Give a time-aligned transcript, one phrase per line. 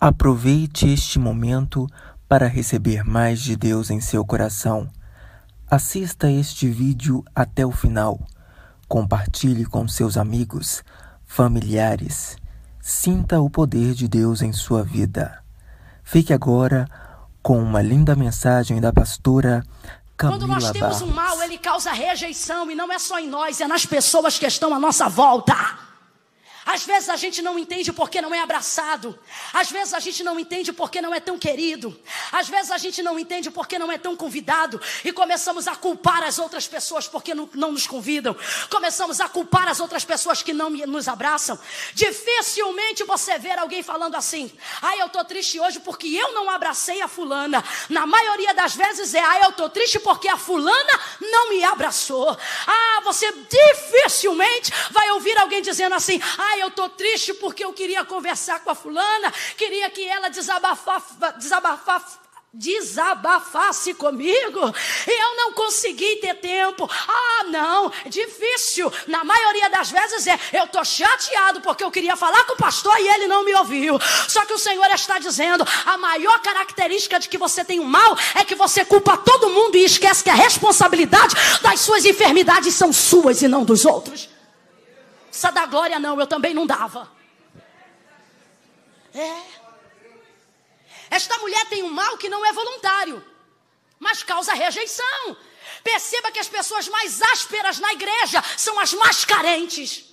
[0.00, 1.86] Aproveite este momento
[2.26, 4.88] para receber mais de Deus em seu coração.
[5.70, 8.18] Assista este vídeo até o final.
[8.88, 10.82] Compartilhe com seus amigos,
[11.26, 12.38] familiares.
[12.80, 15.44] Sinta o poder de Deus em sua vida.
[16.02, 16.88] Fique agora
[17.42, 19.62] com uma linda mensagem da pastora
[20.16, 21.02] Camila Quando nós temos Barros.
[21.02, 24.46] um mal, ele causa rejeição e não é só em nós, é nas pessoas que
[24.46, 25.89] estão à nossa volta.
[26.64, 29.18] Às vezes a gente não entende porque não é abraçado.
[29.52, 31.98] Às vezes a gente não entende porque não é tão querido.
[32.30, 34.80] Às vezes a gente não entende porque não é tão convidado.
[35.04, 38.36] E começamos a culpar as outras pessoas porque não, não nos convidam.
[38.68, 41.58] Começamos a culpar as outras pessoas que não nos abraçam.
[41.94, 47.00] Dificilmente você vê alguém falando assim: ai, eu tô triste hoje porque eu não abracei
[47.02, 47.64] a fulana.
[47.88, 52.36] Na maioria das vezes é: ai, eu tô triste porque a fulana não me abraçou.
[52.66, 58.04] Ah, você dificilmente vai ouvir alguém dizendo assim: ai, eu tô triste porque eu queria
[58.04, 61.02] conversar com a fulana, queria que ela desabafar,
[61.38, 62.04] desabafar,
[62.52, 64.58] desabafasse comigo
[65.06, 66.88] eu não consegui ter tempo.
[67.08, 68.92] Ah, não, difícil.
[69.06, 72.98] Na maioria das vezes é, eu tô chateado porque eu queria falar com o pastor
[72.98, 73.98] e ele não me ouviu.
[74.28, 78.16] Só que o Senhor está dizendo, a maior característica de que você tem um mal
[78.34, 82.92] é que você culpa todo mundo e esquece que a responsabilidade das suas enfermidades são
[82.92, 84.28] suas e não dos outros.
[85.28, 87.08] Precisa dar glória não, eu também não dava.
[89.14, 89.59] É.
[91.10, 93.24] Esta mulher tem um mal que não é voluntário,
[93.98, 95.36] mas causa rejeição.
[95.82, 100.04] Perceba que as pessoas mais ásperas na igreja são as mais carentes.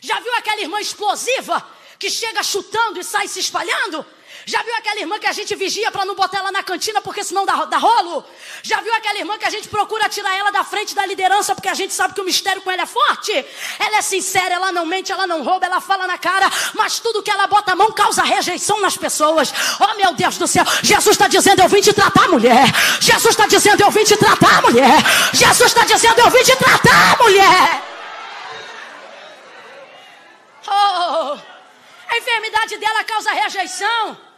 [0.00, 1.64] Já viu aquela irmã explosiva
[1.98, 4.04] que chega chutando e sai se espalhando?
[4.44, 7.22] Já viu aquela irmã que a gente vigia para não botar ela na cantina porque
[7.22, 8.24] senão dá, dá rolo?
[8.62, 11.68] Já viu aquela irmã que a gente procura tirar ela da frente da liderança porque
[11.68, 13.32] a gente sabe que o mistério com ela é forte?
[13.78, 17.22] Ela é sincera, ela não mente, ela não rouba, ela fala na cara, mas tudo
[17.22, 19.52] que ela bota a mão causa rejeição nas pessoas.
[19.78, 22.64] Oh meu Deus do céu, Jesus está dizendo: Eu vim te tratar, mulher.
[23.00, 24.98] Jesus está dizendo: Eu vim te tratar, mulher.
[25.32, 27.82] Jesus está dizendo: Eu vim te tratar, mulher.
[30.66, 31.38] Oh,
[32.08, 34.31] a enfermidade dela causa rejeição.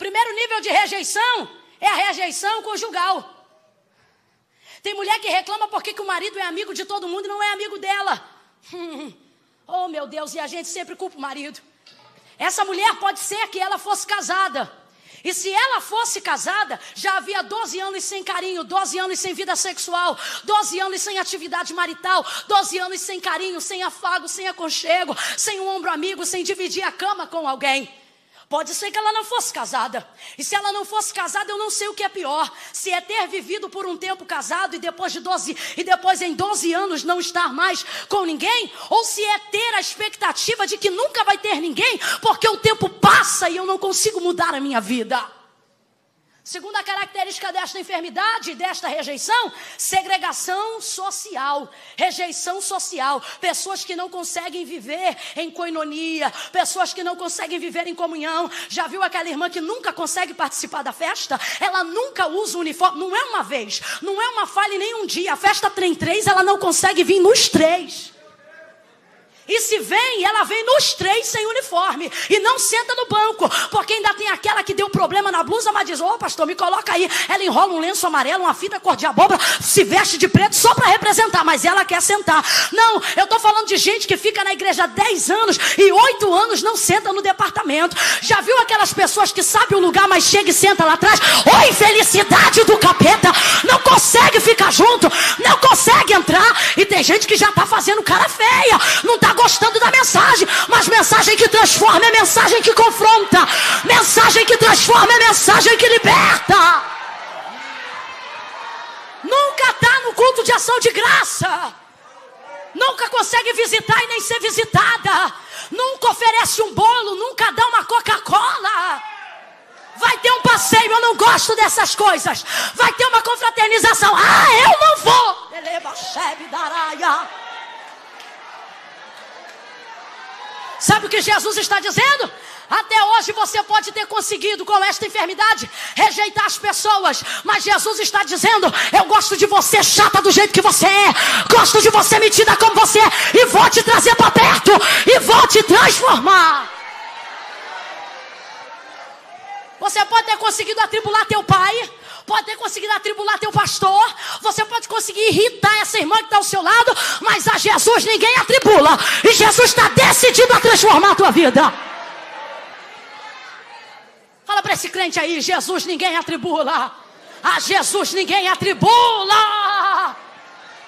[0.00, 3.16] Primeiro nível de rejeição é a rejeição conjugal.
[4.82, 7.42] Tem mulher que reclama porque que o marido é amigo de todo mundo e não
[7.42, 8.14] é amigo dela.
[9.72, 11.60] Oh meu Deus, e a gente sempre culpa o marido.
[12.36, 14.68] Essa mulher pode ser que ela fosse casada.
[15.22, 19.54] E se ela fosse casada, já havia 12 anos sem carinho, 12 anos sem vida
[19.54, 25.60] sexual, 12 anos sem atividade marital, 12 anos sem carinho, sem afago, sem aconchego, sem
[25.60, 27.99] um ombro amigo, sem dividir a cama com alguém.
[28.50, 30.04] Pode ser que ela não fosse casada.
[30.36, 32.52] E se ela não fosse casada, eu não sei o que é pior.
[32.72, 36.34] Se é ter vivido por um tempo casado e depois de 12 e depois em
[36.34, 40.90] 12 anos não estar mais com ninguém, ou se é ter a expectativa de que
[40.90, 44.80] nunca vai ter ninguém, porque o tempo passa e eu não consigo mudar a minha
[44.80, 45.39] vida.
[46.42, 55.16] Segunda característica desta enfermidade, desta rejeição, segregação social, rejeição social, pessoas que não conseguem viver
[55.36, 58.50] em coinonia, pessoas que não conseguem viver em comunhão.
[58.70, 61.38] Já viu aquela irmã que nunca consegue participar da festa?
[61.60, 65.06] Ela nunca usa o uniforme, não é uma vez, não é uma falha em nenhum
[65.06, 65.34] dia.
[65.34, 68.12] A festa tem três, ela não consegue vir nos três.
[69.50, 72.10] E se vem, ela vem nos três sem uniforme.
[72.30, 73.50] E não senta no banco.
[73.68, 76.92] Porque ainda tem aquela que deu problema na blusa, mas diz: Ô pastor, me coloca
[76.92, 77.10] aí.
[77.28, 80.72] Ela enrola um lenço amarelo, uma fita cor de abóbora, se veste de preto só
[80.72, 81.44] para representar.
[81.44, 82.44] Mas ela quer sentar.
[82.72, 86.62] Não, eu estou falando de gente que fica na igreja 10 anos e 8 anos
[86.62, 87.96] não senta no departamento.
[88.22, 91.18] Já viu aquelas pessoas que sabem o lugar, mas chega e senta lá atrás?
[91.44, 93.32] Ô infelicidade do capeta!
[93.64, 95.10] Não consegue ficar junto,
[95.44, 96.56] não consegue entrar.
[96.76, 98.78] E tem gente que já está fazendo cara feia.
[99.02, 103.38] Não está gostando da mensagem, mas mensagem que transforma é mensagem que confronta,
[103.84, 106.82] mensagem que transforma é mensagem que liberta.
[109.24, 111.74] Nunca está no culto de ação de graça,
[112.74, 115.32] nunca consegue visitar e nem ser visitada,
[115.70, 119.02] nunca oferece um bolo, nunca dá uma Coca-Cola.
[119.96, 122.42] Vai ter um passeio, eu não gosto dessas coisas.
[122.74, 124.14] Vai ter uma confraternização.
[124.16, 125.48] Ah, eu não vou.
[125.58, 127.28] Eleba, chebe, daraia.
[130.80, 132.32] Sabe o que Jesus está dizendo?
[132.70, 138.22] Até hoje você pode ter conseguido com esta enfermidade rejeitar as pessoas, mas Jesus está
[138.22, 141.14] dizendo: Eu gosto de você chata do jeito que você é,
[141.50, 144.70] gosto de você metida como você é, e vou te trazer para perto,
[145.06, 146.70] e vou te transformar.
[149.80, 151.90] Você pode ter conseguido atribular teu pai,
[152.30, 156.44] pode ter conseguido atribular teu pastor, você pode conseguir irritar essa irmã que está ao
[156.44, 161.32] seu lado, mas a Jesus ninguém atribula, e Jesus está decidido a transformar a tua
[161.32, 161.74] vida.
[164.46, 166.92] Fala para esse crente aí: Jesus ninguém atribula.
[167.42, 169.40] A Jesus ninguém atribula.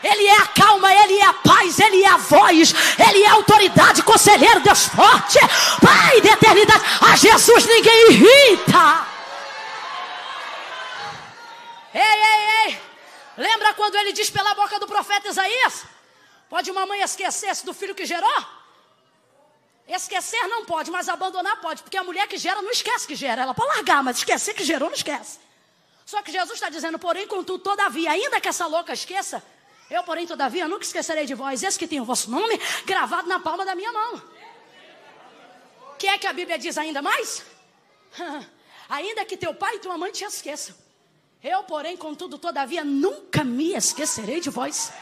[0.03, 3.33] Ele é a calma, Ele é a paz, Ele é a voz, Ele é a
[3.33, 5.39] autoridade, conselheiro, Deus forte,
[5.81, 6.85] Pai da eternidade.
[7.01, 9.12] A Jesus ninguém irrita.
[13.37, 15.85] Lembra quando ele diz pela boca do profeta Isaías?
[16.49, 18.47] Pode uma mãe esquecer-se do filho que gerou?
[19.89, 23.43] Esquecer não pode, mas abandonar pode, porque a mulher que gera não esquece que gera.
[23.43, 25.39] Ela pode largar, mas esquecer que gerou não esquece.
[26.05, 29.43] Só que Jesus está dizendo, porém, contudo, todavia, ainda que essa louca esqueça,
[29.91, 33.41] eu, porém, todavia, nunca esquecerei de vós, esse que tem o vosso nome gravado na
[33.41, 34.23] palma da minha mão.
[35.93, 37.45] O que é que a Bíblia diz ainda mais?
[38.89, 40.75] ainda que teu pai e tua mãe te esqueçam.
[41.43, 44.93] Eu, porém, contudo, todavia, nunca me esquecerei de vós.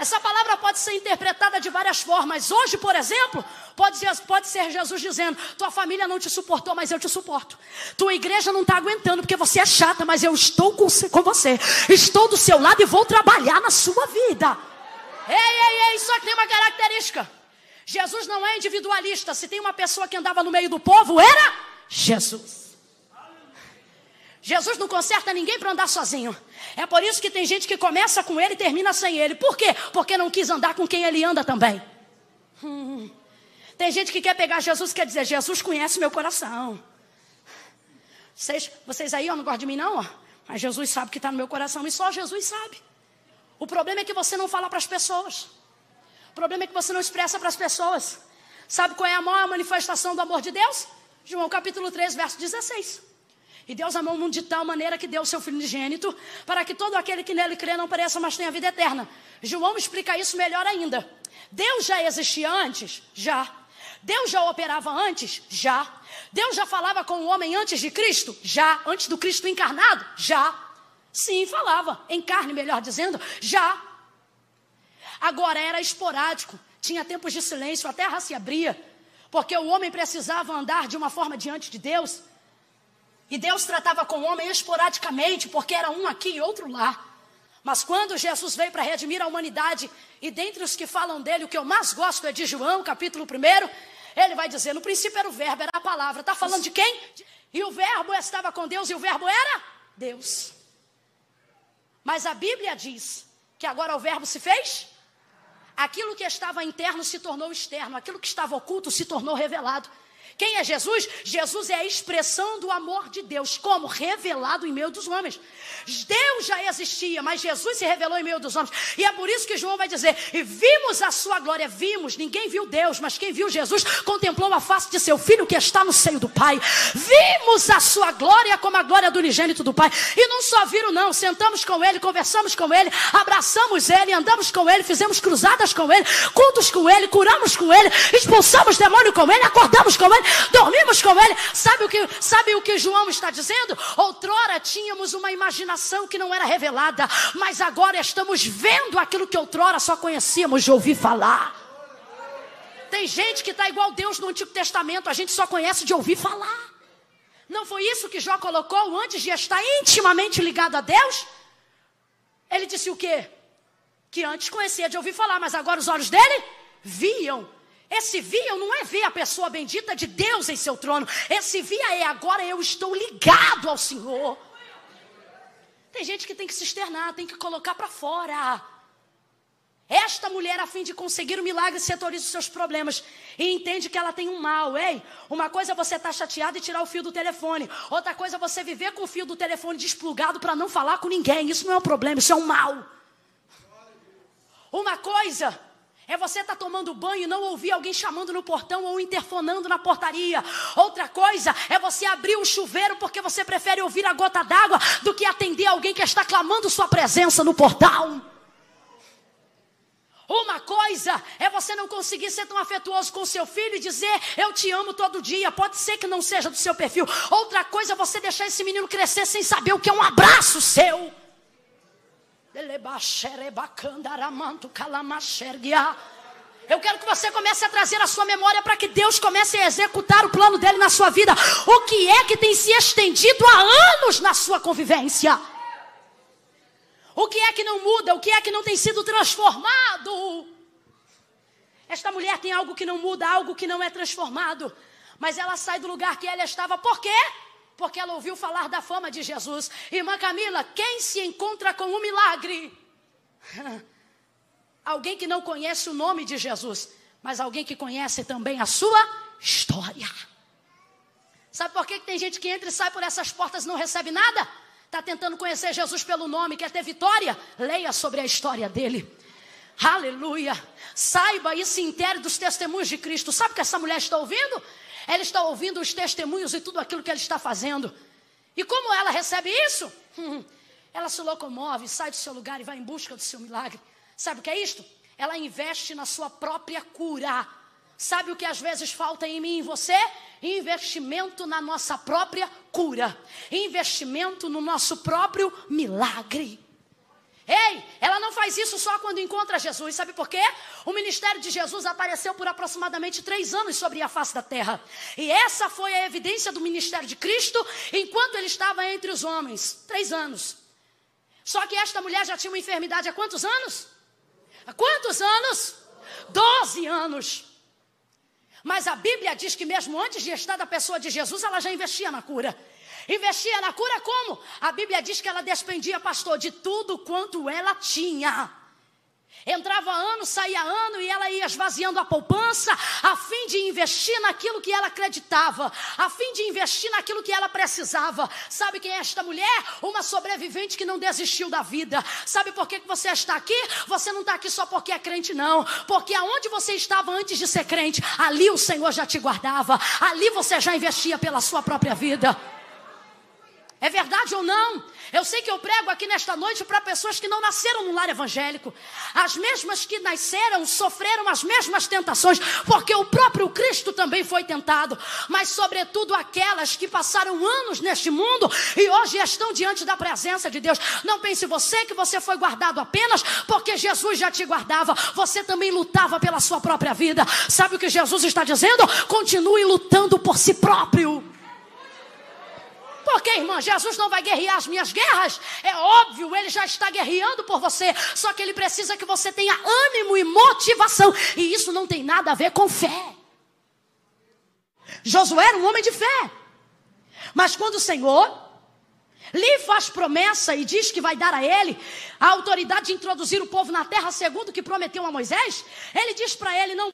[0.00, 2.50] Essa palavra pode ser interpretada de várias formas.
[2.50, 3.44] Hoje, por exemplo,
[3.76, 7.56] pode ser, pode ser Jesus dizendo: Tua família não te suportou, mas eu te suporto.
[7.96, 11.60] Tua igreja não está aguentando porque você é chata, mas eu estou com, com você.
[11.88, 14.58] Estou do seu lado e vou trabalhar na sua vida.
[15.28, 17.30] Ei, ei, ei, só que tem uma característica.
[17.86, 19.32] Jesus não é individualista.
[19.32, 21.54] Se tem uma pessoa que andava no meio do povo, era
[21.88, 22.63] Jesus.
[24.46, 26.36] Jesus não conserta ninguém para andar sozinho.
[26.76, 29.34] É por isso que tem gente que começa com ele e termina sem ele.
[29.34, 29.74] Por quê?
[29.90, 31.82] Porque não quis andar com quem ele anda também.
[32.62, 33.10] Hum.
[33.78, 36.78] Tem gente que quer pegar Jesus e quer dizer: Jesus conhece meu coração.
[38.34, 39.96] Vocês, vocês aí, ó, não gostam de mim, não?
[39.96, 40.04] Ó.
[40.46, 42.82] Mas Jesus sabe que está no meu coração e só Jesus sabe.
[43.58, 45.48] O problema é que você não fala para as pessoas.
[46.32, 48.18] O problema é que você não expressa para as pessoas.
[48.68, 50.86] Sabe qual é a maior manifestação do amor de Deus?
[51.24, 53.13] João capítulo 3, verso 16.
[53.66, 56.14] E Deus amou o mundo de tal maneira que deu o seu Filho unigênito,
[56.44, 59.08] para que todo aquele que nele crê não pereça, mas tenha vida eterna.
[59.42, 61.08] João explica isso melhor ainda.
[61.50, 63.02] Deus já existia antes?
[63.14, 63.50] Já.
[64.02, 65.42] Deus já operava antes?
[65.48, 65.90] Já.
[66.32, 68.36] Deus já falava com o homem antes de Cristo?
[68.42, 68.82] Já.
[68.84, 70.04] Antes do Cristo encarnado?
[70.16, 70.54] Já.
[71.12, 72.04] Sim, falava.
[72.08, 73.18] Em carne, melhor dizendo?
[73.40, 73.80] Já.
[75.20, 76.58] Agora era esporádico.
[76.82, 78.78] Tinha tempos de silêncio, a terra se abria.
[79.30, 82.20] Porque o homem precisava andar de uma forma diante de Deus.
[83.30, 87.12] E Deus tratava com o homem esporadicamente, porque era um aqui e outro lá.
[87.62, 89.90] Mas quando Jesus veio para redimir a humanidade,
[90.20, 93.24] e dentre os que falam dele, o que eu mais gosto é de João, capítulo
[93.24, 93.70] 1,
[94.22, 96.20] ele vai dizer: no princípio era o verbo, era a palavra.
[96.20, 97.00] Está falando de quem?
[97.52, 99.62] E o verbo estava com Deus, e o verbo era
[99.96, 100.52] Deus.
[102.02, 103.26] Mas a Bíblia diz
[103.58, 104.88] que agora o verbo se fez.
[105.74, 109.88] Aquilo que estava interno se tornou externo, aquilo que estava oculto se tornou revelado.
[110.36, 111.08] Quem é Jesus?
[111.22, 115.38] Jesus é a expressão do amor de Deus, como revelado em meio dos homens.
[115.86, 118.72] Deus já existia, mas Jesus se revelou em meio dos homens.
[118.98, 122.48] E é por isso que João vai dizer: E vimos a sua glória, vimos, ninguém
[122.48, 125.92] viu Deus, mas quem viu Jesus contemplou a face de seu filho que está no
[125.92, 126.60] seio do Pai.
[126.94, 129.90] Vimos a sua glória como a glória do unigênito do Pai.
[130.16, 134.68] E não só viram, não, sentamos com ele, conversamos com ele, abraçamos ele, andamos com
[134.68, 139.44] ele, fizemos cruzadas com ele, cultos com ele, curamos com ele, expulsamos demônio com ele,
[139.44, 141.36] acordamos com ele dormimos com ele.
[141.52, 143.76] Sabe o que, sabe o que João está dizendo?
[143.96, 149.78] Outrora tínhamos uma imaginação que não era revelada, mas agora estamos vendo aquilo que outrora
[149.80, 151.54] só conhecíamos de ouvir falar.
[152.90, 156.16] Tem gente que está igual Deus no Antigo Testamento, a gente só conhece de ouvir
[156.16, 156.74] falar.
[157.48, 161.26] Não foi isso que Jó colocou antes de estar intimamente ligado a Deus?
[162.50, 163.28] Ele disse o quê?
[164.10, 166.44] Que antes conhecia de ouvir falar, mas agora os olhos dele
[166.82, 167.48] viam.
[167.96, 171.06] Esse via não é ver a pessoa bendita de Deus em seu trono.
[171.30, 174.36] Esse via é agora eu estou ligado ao Senhor.
[175.92, 178.60] Tem gente que tem que se externar, tem que colocar para fora.
[179.88, 183.04] Esta mulher, a fim de conseguir o milagre, setoriza os seus problemas
[183.38, 184.76] e entende que ela tem um mal.
[184.76, 187.70] Ei, uma coisa é você estar tá chateado e tirar o fio do telefone.
[187.90, 191.08] Outra coisa é você viver com o fio do telefone desplugado para não falar com
[191.08, 191.48] ninguém.
[191.48, 192.84] Isso não é um problema, isso é um mal.
[194.72, 195.60] Uma coisa
[196.06, 199.68] é você estar tá tomando banho e não ouvir alguém chamando no portão ou interfonando
[199.68, 200.44] na portaria.
[200.76, 205.14] Outra coisa é você abrir o chuveiro porque você prefere ouvir a gota d'água do
[205.14, 208.20] que atender alguém que está clamando sua presença no portal.
[210.28, 214.52] Uma coisa é você não conseguir ser tão afetuoso com seu filho e dizer eu
[214.52, 215.52] te amo todo dia.
[215.52, 217.06] Pode ser que não seja do seu perfil.
[217.30, 220.60] Outra coisa é você deixar esse menino crescer sem saber o que é um abraço
[220.60, 221.23] seu.
[226.68, 229.66] Eu quero que você comece a trazer a sua memória para que Deus comece a
[229.66, 231.32] executar o plano dele na sua vida.
[231.66, 233.60] O que é que tem se estendido há
[233.94, 235.36] anos na sua convivência?
[237.16, 238.14] O que é que não muda?
[238.14, 240.46] O que é que não tem sido transformado?
[241.88, 244.72] Esta mulher tem algo que não muda, algo que não é transformado.
[245.18, 247.20] Mas ela sai do lugar que ela estava, por quê?
[247.76, 249.70] Porque ela ouviu falar da fama de Jesus.
[249.90, 252.72] Irmã Camila, quem se encontra com um milagre?
[254.84, 256.90] Alguém que não conhece o nome de Jesus,
[257.22, 259.00] mas alguém que conhece também a sua
[259.40, 260.06] história.
[261.50, 264.10] Sabe por que tem gente que entra e sai por essas portas e não recebe
[264.10, 264.46] nada?
[264.84, 267.34] Está tentando conhecer Jesus pelo nome, quer ter vitória?
[267.58, 269.10] Leia sobre a história dele.
[269.82, 270.52] Aleluia.
[270.94, 273.32] Saiba e se intere dos testemunhos de Cristo.
[273.32, 274.62] Sabe o que essa mulher está ouvindo?
[275.06, 277.94] Ela está ouvindo os testemunhos e tudo aquilo que ele está fazendo.
[278.56, 279.92] E como ela recebe isso?
[280.94, 283.80] Ela se locomove, sai do seu lugar e vai em busca do seu milagre.
[284.16, 284.84] Sabe o que é isto?
[285.18, 287.44] Ela investe na sua própria cura.
[287.98, 289.96] Sabe o que às vezes falta em mim e em você?
[290.40, 293.16] Investimento na nossa própria cura.
[293.50, 296.63] Investimento no nosso próprio milagre.
[297.46, 300.42] Ei, ela não faz isso só quando encontra Jesus, sabe por quê?
[300.86, 304.82] O ministério de Jesus apareceu por aproximadamente três anos sobre a face da terra.
[305.16, 309.84] E essa foi a evidência do ministério de Cristo enquanto ele estava entre os homens.
[309.86, 310.56] Três anos.
[311.44, 313.88] Só que esta mulher já tinha uma enfermidade há quantos anos?
[314.66, 315.74] Há quantos anos?
[316.30, 317.44] Doze anos.
[318.62, 321.70] Mas a Bíblia diz que mesmo antes de estar da pessoa de Jesus, ela já
[321.70, 322.56] investia na cura.
[323.08, 324.40] Investia na cura como?
[324.60, 328.50] A Bíblia diz que ela despendia, pastor, de tudo quanto ela tinha.
[329.46, 334.60] Entrava ano, saía ano e ela ia esvaziando a poupança a fim de investir naquilo
[334.60, 338.30] que ela acreditava, a fim de investir naquilo que ela precisava.
[338.48, 339.64] Sabe quem é esta mulher?
[339.82, 342.02] Uma sobrevivente que não desistiu da vida.
[342.24, 343.60] Sabe por que você está aqui?
[343.86, 345.62] Você não está aqui só porque é crente, não.
[345.86, 350.30] Porque aonde você estava antes de ser crente, ali o Senhor já te guardava, ali
[350.30, 352.53] você já investia pela sua própria vida.
[353.84, 354.82] É verdade ou não?
[355.12, 358.08] Eu sei que eu prego aqui nesta noite para pessoas que não nasceram no lar
[358.08, 358.72] evangélico.
[359.12, 364.96] As mesmas que nasceram sofreram as mesmas tentações, porque o próprio Cristo também foi tentado.
[365.28, 370.60] Mas, sobretudo, aquelas que passaram anos neste mundo e hoje estão diante da presença de
[370.60, 370.78] Deus.
[371.04, 374.94] Não pense você que você foi guardado apenas porque Jesus já te guardava.
[375.14, 377.22] Você também lutava pela sua própria vida.
[377.50, 378.88] Sabe o que Jesus está dizendo?
[379.08, 381.33] Continue lutando por si próprio.
[383.14, 385.40] Porque, irmã, Jesus não vai guerrear as minhas guerras.
[385.62, 387.94] É óbvio, ele já está guerreando por você.
[388.12, 391.14] Só que ele precisa que você tenha ânimo e motivação.
[391.36, 393.14] E isso não tem nada a ver com fé.
[395.04, 396.30] Josué era um homem de fé.
[397.32, 398.36] Mas quando o Senhor
[399.32, 401.78] lhe faz promessa e diz que vai dar a ele
[402.18, 406.14] a autoridade de introduzir o povo na terra segundo o que prometeu a Moisés, ele
[406.14, 406.90] diz para ele: não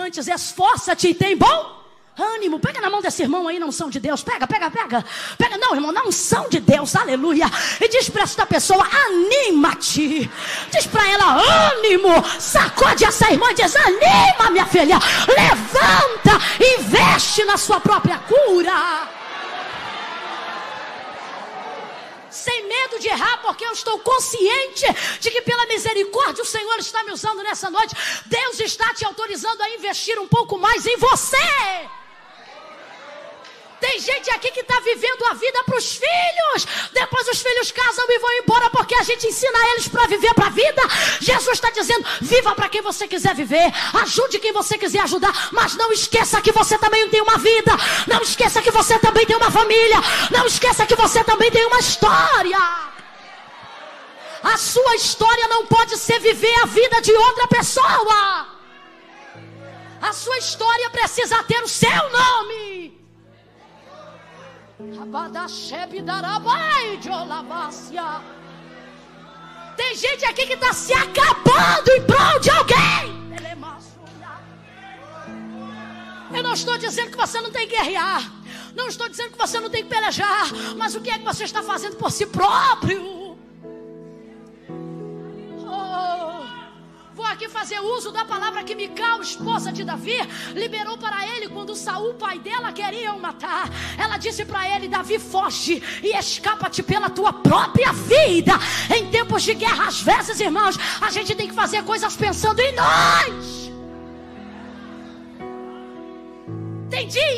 [0.00, 1.85] antes, esforça-te e tem bom
[2.18, 2.58] ânimo.
[2.58, 4.22] Pega na mão desse irmão aí na unção de Deus.
[4.22, 5.04] Pega, pega, pega.
[5.36, 6.94] Pega, não, irmão, na unção de Deus.
[6.96, 7.46] Aleluia.
[7.80, 10.30] E diz para esta pessoa: anima-te.
[10.70, 12.24] Diz para ela: ânimo.
[12.38, 14.98] Sacode essa irmã e diz: anima, minha filha.
[15.28, 16.40] Levanta.
[16.78, 19.16] Investe na sua própria cura.
[22.46, 24.86] sem medo de errar, porque eu estou consciente
[25.18, 27.96] de que, pela misericórdia, o Senhor está me usando nessa noite.
[28.26, 31.36] Deus está te autorizando a investir um pouco mais em você.
[33.80, 36.66] Tem gente aqui que está vivendo a vida para os filhos.
[36.92, 40.46] Depois os filhos casam e vão embora porque a gente ensina eles para viver para
[40.46, 40.82] a vida.
[41.20, 45.74] Jesus está dizendo: viva para quem você quiser viver, ajude quem você quiser ajudar, mas
[45.74, 47.72] não esqueça que você também tem uma vida.
[48.06, 49.98] Não esqueça que você também tem uma família.
[50.30, 52.58] Não esqueça que você também tem uma história.
[54.42, 58.46] A sua história não pode ser viver a vida de outra pessoa.
[60.00, 62.65] A sua história precisa ter o seu nome.
[69.76, 73.26] Tem gente aqui que está se acabando em prol de alguém.
[76.34, 78.30] Eu não estou dizendo que você não tem que guerrear.
[78.74, 80.52] Não estou dizendo que você não tem que pelejar.
[80.76, 83.15] Mas o que é que você está fazendo por si próprio?
[87.46, 90.18] Aqui fazer uso da palavra que Mical, esposa de Davi,
[90.52, 93.70] liberou para ele quando Saul, pai dela, queria o matar.
[93.96, 98.54] Ela disse para ele: Davi, foge e escapa-te pela tua própria vida.
[98.94, 102.74] Em tempos de guerra, às vezes, irmãos, a gente tem que fazer coisas pensando em
[102.74, 103.55] nós.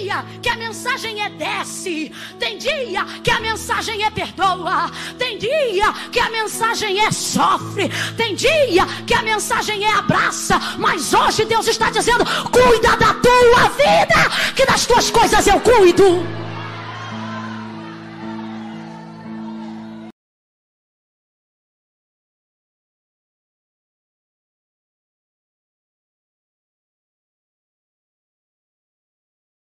[0.08, 5.92] Dia que a mensagem é desce, tem dia que a mensagem é perdoa, tem dia
[6.10, 11.68] que a mensagem é sofre, tem dia que a mensagem é abraça, mas hoje Deus
[11.68, 16.47] está dizendo: cuida da tua vida, que das tuas coisas eu cuido.